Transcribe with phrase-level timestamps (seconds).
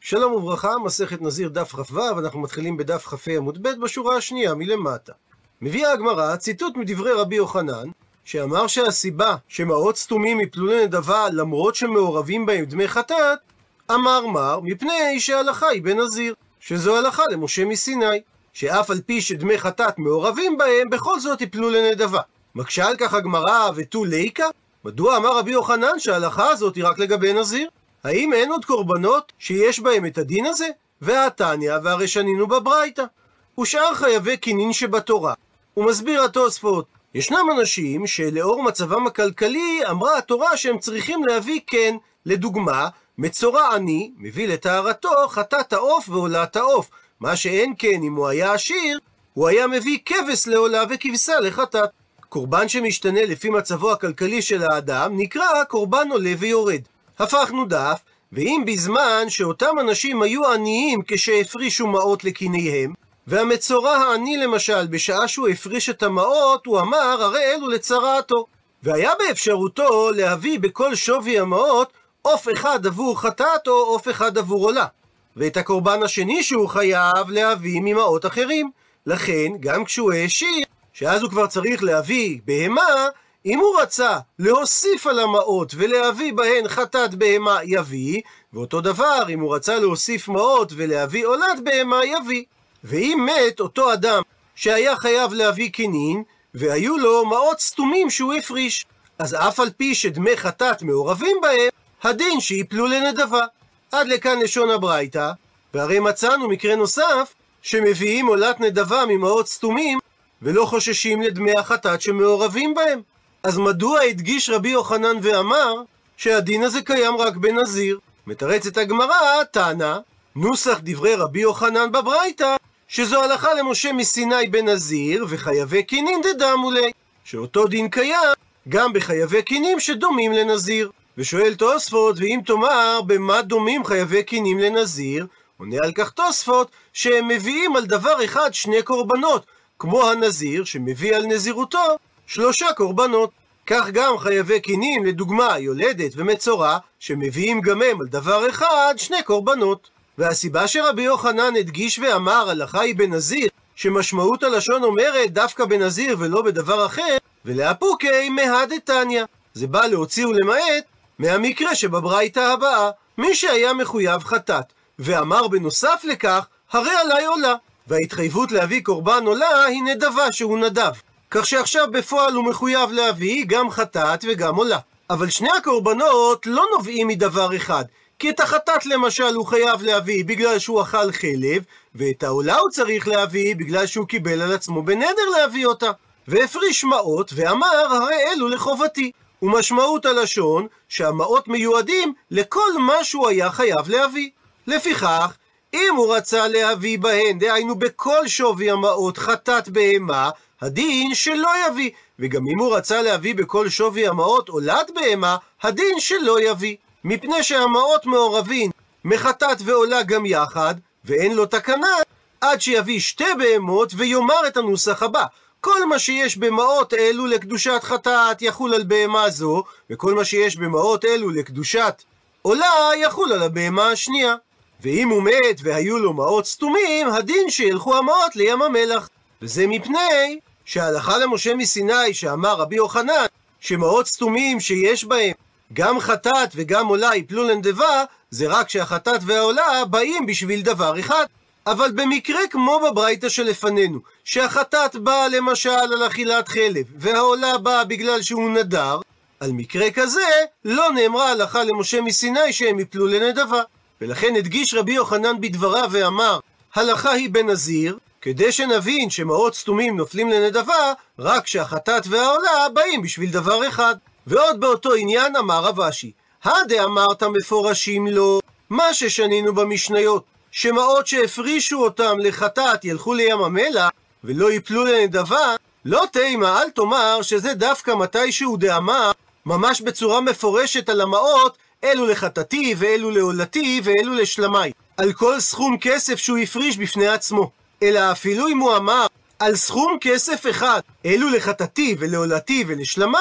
[0.00, 5.12] שלום וברכה, מסכת נזיר דף כ"ו, אנחנו מתחילים בדף כ"ה עמוד ב' בשורה השנייה מלמטה.
[5.62, 7.88] מביאה הגמרא ציטוט מדברי רבי יוחנן,
[8.24, 13.38] שאמר שהסיבה שמעות סתומים יפלו לנדבה למרות שמעורבים בהם דמי חטאת,
[13.90, 18.20] אמר מר, מפני שההלכה היא בנזיר, שזו הלכה למשה מסיני,
[18.52, 22.20] שאף על פי שדמי חטאת מעורבים בהם, בכל זאת יפלו לנדבה.
[22.54, 24.46] מקשה על כך הגמרא ותו ליקה?
[24.84, 27.68] מדוע אמר רבי יוחנן שההלכה הזאת היא רק לגבי נזיר?
[28.04, 30.68] האם אין עוד קורבנות שיש בהם את הדין הזה?
[31.02, 33.04] והתניא, והרי שנינו בברייתא.
[33.60, 35.34] ושאר חייבי קינין שבתורה.
[35.74, 42.88] הוא מסביר התוספות, ישנם אנשים שלאור מצבם הכלכלי אמרה התורה שהם צריכים להביא כן, לדוגמה,
[43.18, 48.98] מצורע עני מביא לטהרתו חטאת העוף ועולת העוף, מה שאין כן אם הוא היה עשיר,
[49.34, 51.90] הוא היה מביא כבש לעולה וכבשה לחטאת.
[52.28, 56.80] קורבן שמשתנה לפי מצבו הכלכלי של האדם נקרא קורבן עולה ויורד.
[57.18, 58.00] הפכנו דף,
[58.32, 62.94] ואם בזמן שאותם אנשים היו עניים כשהפרישו מעות לקיניהם,
[63.26, 68.46] והמצורע העני למשל, בשעה שהוא הפריש את המעות, הוא אמר, הרי אלו לצרעתו.
[68.82, 74.86] והיה באפשרותו להביא בכל שווי המעות עוף אחד עבור חטאת או עוף אחד עבור עולה.
[75.36, 78.70] ואת הקורבן השני שהוא חייב להביא ממעות אחרים.
[79.06, 83.08] לכן, גם כשהוא העשיר, שאז הוא כבר צריך להביא בהמה,
[83.46, 88.20] אם הוא רצה להוסיף על המעות ולהביא בהן חטאת בהמה יביא,
[88.52, 92.44] ואותו דבר אם הוא רצה להוסיף מעות ולהביא עולת בהמה יביא.
[92.84, 94.22] ואם מת אותו אדם
[94.54, 96.22] שהיה חייב להביא קינין,
[96.54, 98.86] והיו לו מעות סתומים שהוא הפריש,
[99.18, 101.68] אז אף על פי שדמי חטאת מעורבים בהם,
[102.02, 103.44] הדין שיפלו לנדבה.
[103.92, 105.30] עד לכאן לשון הברייתא,
[105.74, 109.98] והרי מצאנו מקרה נוסף, שמביאים עולת נדבה ממעות סתומים,
[110.42, 113.02] ולא חוששים לדמי החטאת שמעורבים בהם.
[113.42, 115.74] אז מדוע הדגיש רבי יוחנן ואמר
[116.16, 117.98] שהדין הזה קיים רק בנזיר?
[118.26, 119.98] מתרצת הגמרא, תנא,
[120.36, 122.56] נוסח דברי רבי יוחנן בברייתא,
[122.88, 126.90] שזו הלכה למשה מסיני בנזיר, וחייבי קינין דדמולי,
[127.24, 128.34] שאותו דין קיים
[128.68, 130.90] גם בחייבי קינים שדומים לנזיר.
[131.18, 135.26] ושואל תוספות, ואם תאמר, במה דומים חייבי קינים לנזיר?
[135.58, 139.46] עונה על כך תוספות, שהם מביאים על דבר אחד שני קורבנות,
[139.78, 143.30] כמו הנזיר שמביא על נזירותו שלושה קורבנות.
[143.66, 149.90] כך גם חייבי קינים, לדוגמה, יולדת ומצורע, שמביאים גם הם על דבר אחד שני קורבנות.
[150.18, 156.86] והסיבה שרבי יוחנן הדגיש ואמר הלכה היא בנזיר, שמשמעות הלשון אומרת דווקא בנזיר ולא בדבר
[156.86, 159.24] אחר, ולאפוקי מהדתניא.
[159.54, 160.84] זה בא להוציא ולמעט
[161.18, 167.54] מהמקרה שבברייתא הבאה, מי שהיה מחויב חטאת, ואמר בנוסף לכך, הרי עליי עולה.
[167.86, 170.92] וההתחייבות להביא קורבן עולה היא נדבה שהוא נדב.
[171.30, 174.78] כך שעכשיו בפועל הוא מחויב להביא גם חטאת וגם עולה.
[175.10, 177.84] אבל שני הקורבנות לא נובעים מדבר אחד,
[178.18, 183.08] כי את החטאת למשל הוא חייב להביא בגלל שהוא אכל חלב, ואת העולה הוא צריך
[183.08, 185.90] להביא בגלל שהוא קיבל על עצמו בנדר להביא אותה.
[186.28, 189.10] והפריש מעות, ואמר, הרי אלו לחובתי.
[189.42, 194.30] ומשמעות הלשון, שהמעות מיועדים לכל מה שהוא היה חייב להביא.
[194.66, 195.36] לפיכך,
[195.74, 200.30] אם הוא רצה להביא בהן, דהיינו בכל שווי המעות חטאת בהמה,
[200.60, 201.90] הדין שלא יביא.
[202.18, 206.76] וגם אם הוא רצה להביא בכל שווי המעות עולת בהמה, הדין שלא יביא.
[207.04, 208.70] מפני שהמעות מעורבים
[209.04, 210.74] מחטאת ועולה גם יחד,
[211.04, 211.96] ואין לו תקנה,
[212.40, 215.24] עד שיביא שתי בהמות ויאמר את הנוסח הבא.
[215.60, 221.04] כל מה שיש במעות אלו לקדושת חטאת יחול על בהמה זו, וכל מה שיש במעות
[221.04, 222.02] אלו לקדושת
[222.42, 224.34] עולה יחול על הבהמה השנייה.
[224.80, 229.08] ואם הוא מת והיו לו מעות סתומים, הדין שילכו המעות לים המלח.
[229.42, 233.26] וזה מפני שההלכה למשה מסיני שאמר רבי יוחנן,
[233.60, 235.32] שמעות סתומים שיש בהם
[235.72, 241.26] גם חטאת וגם עולה יפלו לנדבה, זה רק שהחטאת והעולה באים בשביל דבר אחד.
[241.66, 248.50] אבל במקרה כמו בברייתא שלפנינו, שהחטאת באה למשל על אכילת חלב, והעולה באה בגלל שהוא
[248.50, 249.00] נדר,
[249.40, 250.28] על מקרה כזה
[250.64, 253.62] לא נאמרה הלכה למשה מסיני שהם יפלו לנדבה.
[254.00, 256.38] ולכן הדגיש רבי יוחנן בדבריו ואמר,
[256.74, 263.68] הלכה היא בנזיר, כדי שנבין שמעות סתומים נופלים לנדבה, רק שהחטאת והעולה באים בשביל דבר
[263.68, 263.94] אחד.
[264.26, 266.12] ועוד באותו עניין אמר רב אשי,
[266.44, 268.40] הדאמרת מפורשים לו,
[268.70, 273.90] מה ששנינו במשניות, שמעות שהפרישו אותם לחטאת ילכו לים המלח,
[274.24, 279.10] ולא יפלו לנדבה, לא תימה, אל תאמר שזה דווקא מתי שהוא דאמר,
[279.46, 284.72] ממש בצורה מפורשת על המעות, אלו לחטאתי, ואלו לעולתי, ואלו לשלמי.
[284.96, 287.50] על כל סכום כסף שהוא הפריש בפני עצמו.
[287.82, 289.06] אלא אפילו אם הוא אמר
[289.38, 293.18] על סכום כסף אחד, אלו לחטאתי ולעולתי ולשלמי,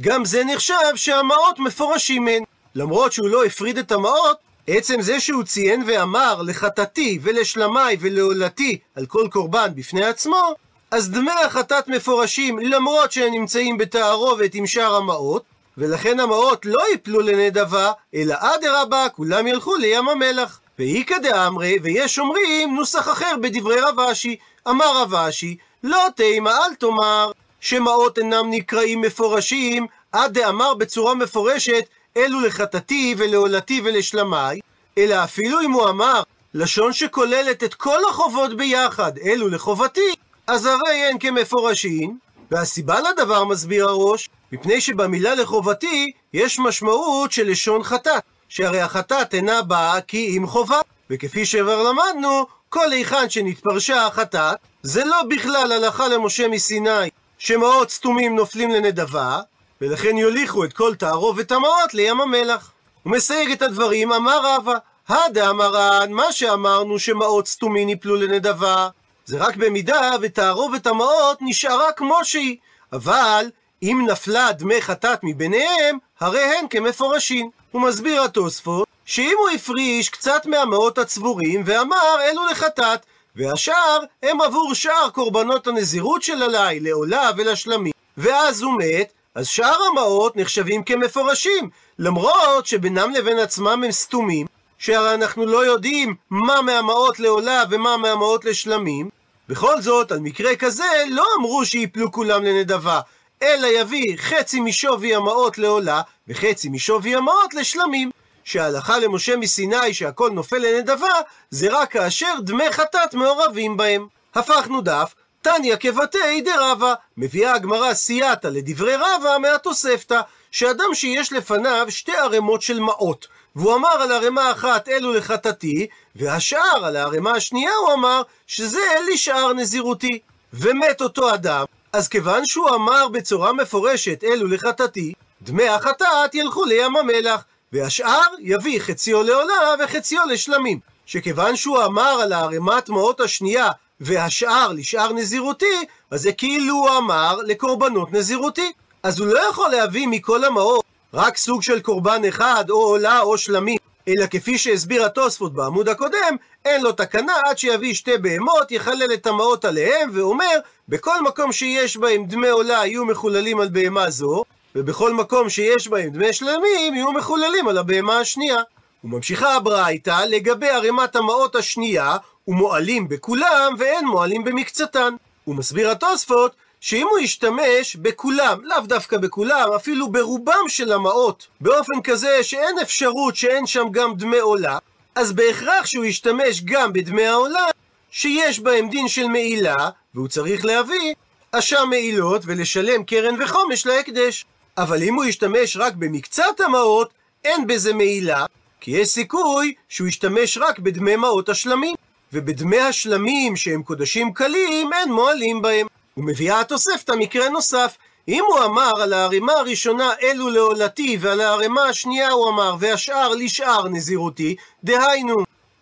[0.00, 2.42] גם זה נחשב שהמעות מפורשים הן.
[2.74, 4.36] למרות שהוא לא הפריד את המעות,
[4.66, 10.54] עצם זה שהוא ציין ואמר לחטאתי ולשלמי ולעולתי על כל קורבן בפני עצמו,
[10.90, 15.42] אז דמי החטאת מפורשים למרות שהם נמצאים בתערובת עם שאר המעות,
[15.80, 20.60] ולכן המעות לא יפלו לנדבה, אלא אדרבה, כולם ילכו לים המלח.
[20.78, 24.36] ואיכא דאמרי, ויש אומרים נוסח אחר בדברי רב אשי.
[24.68, 27.30] אמר רב אשי, לא תימא אל תאמר,
[27.60, 31.84] שמעות אינם נקראים מפורשים, עד דאמר בצורה מפורשת,
[32.16, 34.60] אלו לחטאתי ולעולתי ולשלמי,
[34.98, 36.22] אלא אפילו אם הוא אמר
[36.54, 40.14] לשון שכוללת את כל החובות ביחד, אלו לחובתי,
[40.46, 42.18] אז הרי הן כמפורשים,
[42.50, 49.62] והסיבה לדבר מסביר הראש, מפני שבמילה לחובתי יש משמעות של לשון חטאת, שהרי החטאת אינה
[49.62, 50.80] באה כי אם חובה,
[51.10, 58.36] וכפי שכבר למדנו, כל היכן שנתפרשה החטאת, זה לא בכלל הלכה למשה מסיני, שמעות סתומים
[58.36, 59.40] נופלים לנדבה,
[59.80, 62.70] ולכן יוליכו את כל תערובת המעות לים המלח.
[63.02, 64.74] הוא מסייג את הדברים, אמר רבא,
[65.08, 68.88] הדאמרן, מה שאמרנו שמעות סתומים יפלו לנדבה,
[69.30, 72.56] זה רק במידה ותערובת המעות נשארה כמו שהיא,
[72.92, 73.50] אבל
[73.82, 77.50] אם נפלה דמי חטאת מביניהם, הרי הן כמפורשים.
[77.72, 83.06] הוא מסביר התוספות, שאם הוא הפריש קצת מהמאות הצבורים ואמר אלו לחטאת,
[83.36, 89.78] והשאר הם עבור שאר קורבנות הנזירות של הלי, לעולה ולשלמים, ואז הוא מת, אז שאר
[89.92, 94.46] המעות נחשבים כמפורשים, למרות שבינם לבין עצמם הם סתומים,
[94.78, 99.19] שהרי אנחנו לא יודעים מה מהמעות לעולה ומה מהמעות לשלמים,
[99.50, 103.00] בכל זאת, על מקרה כזה, לא אמרו שיפלו כולם לנדבה,
[103.42, 108.10] אלא יביא חצי משווי המעות לעולה, וחצי משווי המעות לשלמים.
[108.44, 111.12] שההלכה למשה מסיני שהכל נופל לנדבה,
[111.50, 114.06] זה רק כאשר דמי חטאת מעורבים בהם.
[114.34, 120.20] הפכנו דף, תניא כבתי דרבה, מביאה הגמרא סייעתא לדברי רבה מהתוספתא,
[120.50, 123.26] שאדם שיש לפניו שתי ערימות של מעות,
[123.56, 125.86] והוא אמר על ערימה אחת אלו לחטאתי,
[126.16, 128.80] והשאר על הערימה השנייה הוא אמר שזה
[129.12, 130.18] לשאר נזירותי.
[130.52, 135.12] ומת אותו אדם, אז כיוון שהוא אמר בצורה מפורשת אלו לחטאתי,
[135.42, 140.80] דמי החטאת ילכו לים המלח, והשאר יביא חציו לעולה וחציו לשלמים.
[141.06, 143.70] שכיוון שהוא אמר על הערימת מעות השנייה
[144.00, 148.72] והשאר לשאר נזירותי, אז זה כאילו הוא אמר לקורבנות נזירותי.
[149.02, 153.38] אז הוא לא יכול להביא מכל המעות רק סוג של קורבן אחד, או עולה או
[153.38, 153.78] שלמים,
[154.08, 159.26] אלא כפי שהסביר התוספות בעמוד הקודם, אין לו תקנה עד שיביא שתי בהמות, יחלל את
[159.26, 160.58] המעות עליהם, ואומר,
[160.88, 166.10] בכל מקום שיש בהם דמי עולה יהיו מחוללים על בהמה זו, ובכל מקום שיש בהם
[166.10, 168.62] דמי שלמים יהיו מחוללים על הבהמה השנייה.
[169.04, 172.16] וממשיכה הברייתא לגבי ערימת המעות השנייה,
[172.48, 175.14] ומועלים בכולם ואין מועלים במקצתן.
[175.46, 182.42] ומסביר התוספות שאם הוא ישתמש בכולם, לאו דווקא בכולם, אפילו ברובם של המעות, באופן כזה
[182.42, 184.78] שאין אפשרות שאין שם גם דמי עולה,
[185.14, 187.66] אז בהכרח שהוא ישתמש גם בדמי העולה,
[188.10, 191.14] שיש בהם דין של מעילה, והוא צריך להביא
[191.52, 194.44] אשם מעילות ולשלם קרן וחומש להקדש.
[194.78, 197.10] אבל אם הוא ישתמש רק במקצת המעות,
[197.44, 198.46] אין בזה מעילה,
[198.80, 201.94] כי יש סיכוי שהוא ישתמש רק בדמי מעות השלמים.
[202.32, 205.86] ובדמי השלמים שהם קודשים קלים, אין מועלים בהם.
[206.16, 207.96] ומביאה התוספתא מקרה נוסף.
[208.28, 213.88] אם הוא אמר על הערימה הראשונה אלו לעולתי, ועל הערימה השנייה הוא אמר והשאר לשאר
[213.88, 215.36] נזירותי, דהיינו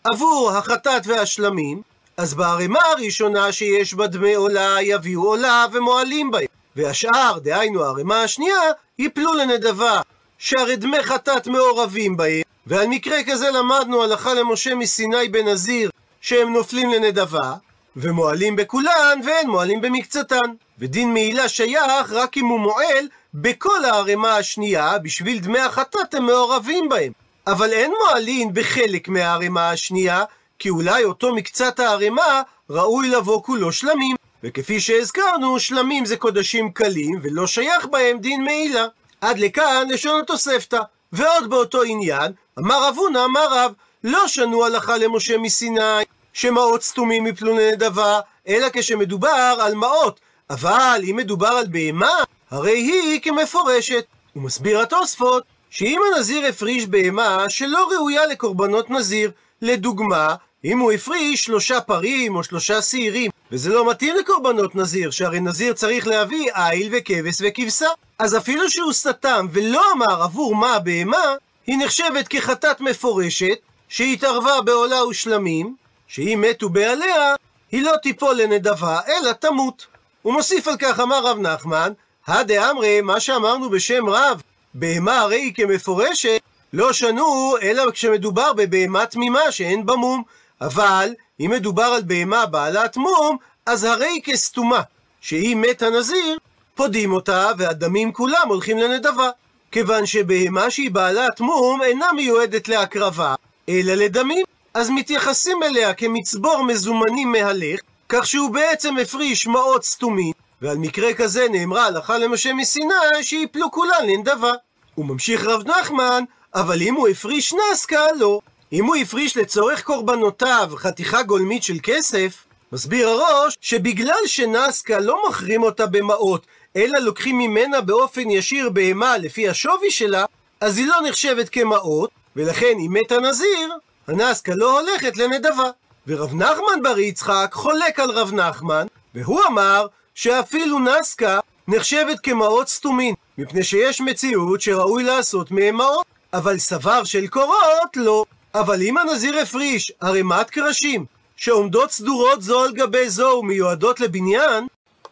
[0.05, 1.83] עבור החטאת והשלמים,
[2.17, 8.61] אז בערימה הראשונה שיש בה דמי עולה יביאו עולה ומועלים בהם, והשאר, דהיינו הערימה השנייה,
[8.99, 10.01] יפלו לנדבה,
[10.39, 16.91] שהרי דמי חטאת מעורבים בהם, ועל מקרה כזה למדנו הלכה למשה מסיני בנזיר, שהם נופלים
[16.91, 17.55] לנדבה,
[18.01, 20.51] ומועלים בכולן ואין מועלים במקצתן.
[20.79, 26.89] ודין מעילה שייך רק אם הוא מועל בכל הערימה השנייה, בשביל דמי החטאת הם מעורבים
[26.89, 27.13] בהם.
[27.47, 30.25] אבל אין מועלים בחלק מהערימה השנייה,
[30.59, 34.17] כי אולי אותו מקצת הערימה ראוי לבוא כולו שלמים.
[34.43, 38.87] וכפי שהזכרנו, שלמים זה קודשים קלים, ולא שייך בהם דין מעילה.
[39.21, 40.81] עד לכאן לשון התוספתא.
[41.13, 43.73] ועוד באותו עניין, אמר אבונה אמר רב,
[44.05, 46.03] לא שנו הלכה למשה מסיני,
[46.39, 50.21] שמעות סתומים יפלו לנדבה, אלא כשמדובר על מעות.
[50.51, 52.13] אבל אם מדובר על בהמה,
[52.51, 54.05] הרי היא כמפורשת.
[54.33, 59.31] הוא מסביר התוספות, שאם הנזיר הפריש בהמה שלא ראויה לקורבנות נזיר,
[59.63, 65.41] לדוגמה, אם הוא הפריש שלושה פרים או שלושה שעירים, וזה לא מתאים לקורבנות נזיר, שהרי
[65.41, 67.89] נזיר צריך להביא איל וכבש וכבשה.
[68.19, 71.35] אז אפילו שהוא סתם ולא אמר עבור מה הבהמה,
[71.67, 77.35] היא נחשבת כחטאת מפורשת, שהתערבה בעולה ושלמים, שאם מתו בעליה,
[77.73, 79.87] היא לא תיפול לנדבה, אלא תמות.
[80.23, 81.93] הוא מוסיף על כך, אמר רב נחמן,
[82.27, 84.43] הדאמרי, מה שאמרנו בשם רב,
[84.75, 86.41] בהמה הרי היא כמפורשת,
[86.73, 90.23] לא שנו, אלא כשמדובר בבהמה תמימה שאין בה מום.
[90.61, 93.37] אבל, אם מדובר על בהמה בעלת מום,
[93.67, 94.83] אז הרי כסתומה,
[95.21, 96.39] שהיא מת הנזיר,
[96.75, 99.31] פודים אותה, והדמים כולם הולכים לנדבה.
[99.73, 103.35] כיוון שבהמה שהיא בעלת מום אינה מיועדת להקרבה,
[103.69, 104.45] אלא לדמים.
[104.79, 110.33] אז מתייחסים אליה כמצבור מזומנים מהלך, כך שהוא בעצם הפריש מעות סתומים,
[110.63, 114.53] ועל מקרה כזה נאמרה הלכה למשה מסיני שיפלו כולן לנדבה.
[114.95, 118.41] הוא ממשיך רב נחמן, אבל אם הוא הפריש נסקה, לא.
[118.73, 125.63] אם הוא הפריש לצורך קורבנותיו חתיכה גולמית של כסף, מסביר הראש שבגלל שנסקה לא מחרים
[125.63, 130.25] אותה במעות, אלא לוקחים ממנה באופן ישיר בהמה לפי השווי שלה,
[130.61, 133.69] אז היא לא נחשבת כמעות, ולכן אם מת הנזיר,
[134.09, 135.71] הנסקה לא הולכת לנדבה.
[136.07, 143.15] ורב נחמן בר יצחק חולק על רב נחמן, והוא אמר שאפילו נסקה נחשבת כמעות סתומין,
[143.39, 148.25] מפני שיש מציאות שראוי לעשות מהם מעות, אבל סבר של קורות לא.
[148.55, 151.05] אבל אם הנזיר הפריש ערימת קרשים
[151.37, 154.67] שעומדות סדורות זו על גבי זו ומיועדות לבניין,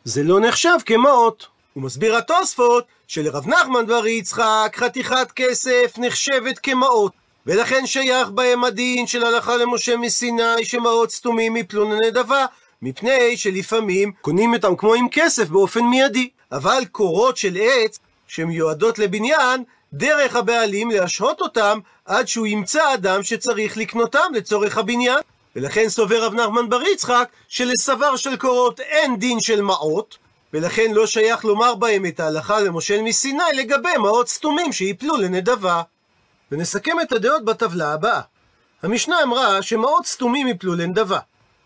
[0.04, 1.46] זה לא נחשב כמעות.
[1.74, 7.12] הוא מסביר התוספות שלרב נחמן בר יצחק חתיכת כסף נחשבת כמעות,
[7.46, 12.46] ולכן שייך בהם הדין של הלכה למשה מסיני שמעות סתומים מפלון הנדבה,
[12.82, 16.28] מפני שלפעמים קונים אותם כמו עם כסף באופן מיידי.
[16.52, 23.76] אבל קורות של עץ שמיועדות לבניין, דרך הבעלים להשהות אותם עד שהוא ימצא אדם שצריך
[23.76, 25.18] לקנותם לצורך הבניין.
[25.56, 30.18] ולכן סובר רב נחמן בר יצחק שלסבר של קורות אין דין של מעות,
[30.52, 35.82] ולכן לא שייך לומר בהם את ההלכה למושל מסיני לגבי מעות סתומים שיפלו לנדבה.
[36.52, 38.20] ונסכם את הדעות בטבלה הבאה.
[38.82, 41.18] המשנה אמרה שמעות סתומים יפלו לנדבה.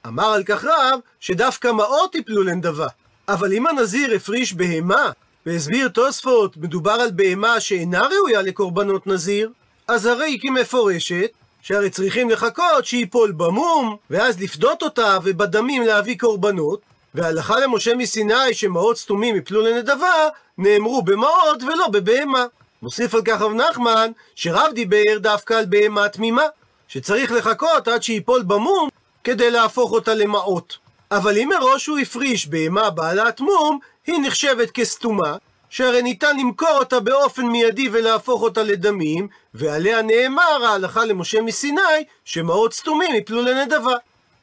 [0.06, 2.86] אמר על כך רב שדווקא מעות יפלו לנדבה.
[3.28, 5.10] אבל אם הנזיר הפריש בהמה,
[5.46, 9.50] והסביר תוספות, מדובר על בהמה שאינה ראויה לקורבנות נזיר,
[9.88, 11.30] אז הרי היא כמפורשת,
[11.62, 16.80] שהרי צריכים לחכות שיפול במום, ואז לפדות אותה, ובדמים להביא קורבנות,
[17.14, 22.46] והלכה למשה מסיני שמעות סתומים יפלו לנדבה, נאמרו במעות ולא בבהמה.
[22.82, 26.42] מוסיף על כך רב נחמן, שרב דיבר דווקא על בהמה תמימה,
[26.88, 28.88] שצריך לחכות עד שיפול במום
[29.24, 30.78] כדי להפוך אותה למעות.
[31.10, 35.36] אבל אם מראש הוא הפריש בהמה בעלת מום, היא נחשבת כסתומה,
[35.70, 42.72] שהרי ניתן למכור אותה באופן מיידי ולהפוך אותה לדמים, ועליה נאמר ההלכה למשה מסיני, שמעות
[42.72, 43.94] סתומים יפלו לנדבה.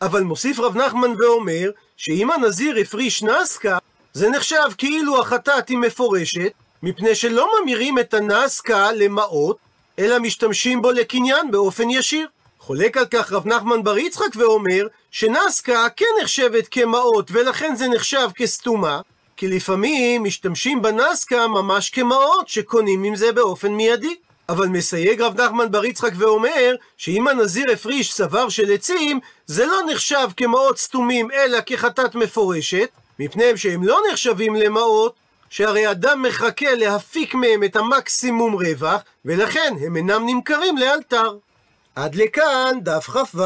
[0.02, 3.78] אבל מוסיף רב נחמן ואומר, שאם הנזיר הפריש נסקה,
[4.14, 6.52] זה נחשב כאילו החטאת היא מפורשת,
[6.84, 9.58] מפני שלא ממירים את הנסקה למעות,
[10.00, 12.28] אלא משתמשים בו לקניין באופן ישיר.
[12.60, 18.30] חולק על כך רב נחמן בר יצחק ואומר שנסקה כן נחשבת כמעות ולכן זה נחשב
[18.36, 19.02] כסתומה
[19.38, 24.16] כי לפעמים משתמשים בנסקה ממש כמעות שקונים עם זה באופן מיידי.
[24.50, 29.80] אבל מסייג רב נחמן בר יצחק ואומר שאם הנזיר הפריש סבר של עצים זה לא
[29.92, 35.16] נחשב כמעות סתומים אלא כחטאת מפורשת מפני שהם לא נחשבים למעות
[35.50, 41.38] שהרי אדם מחכה להפיק מהם את המקסימום רווח ולכן הם אינם נמכרים לאלתר.
[41.96, 43.44] עד לכאן דף כ"ו.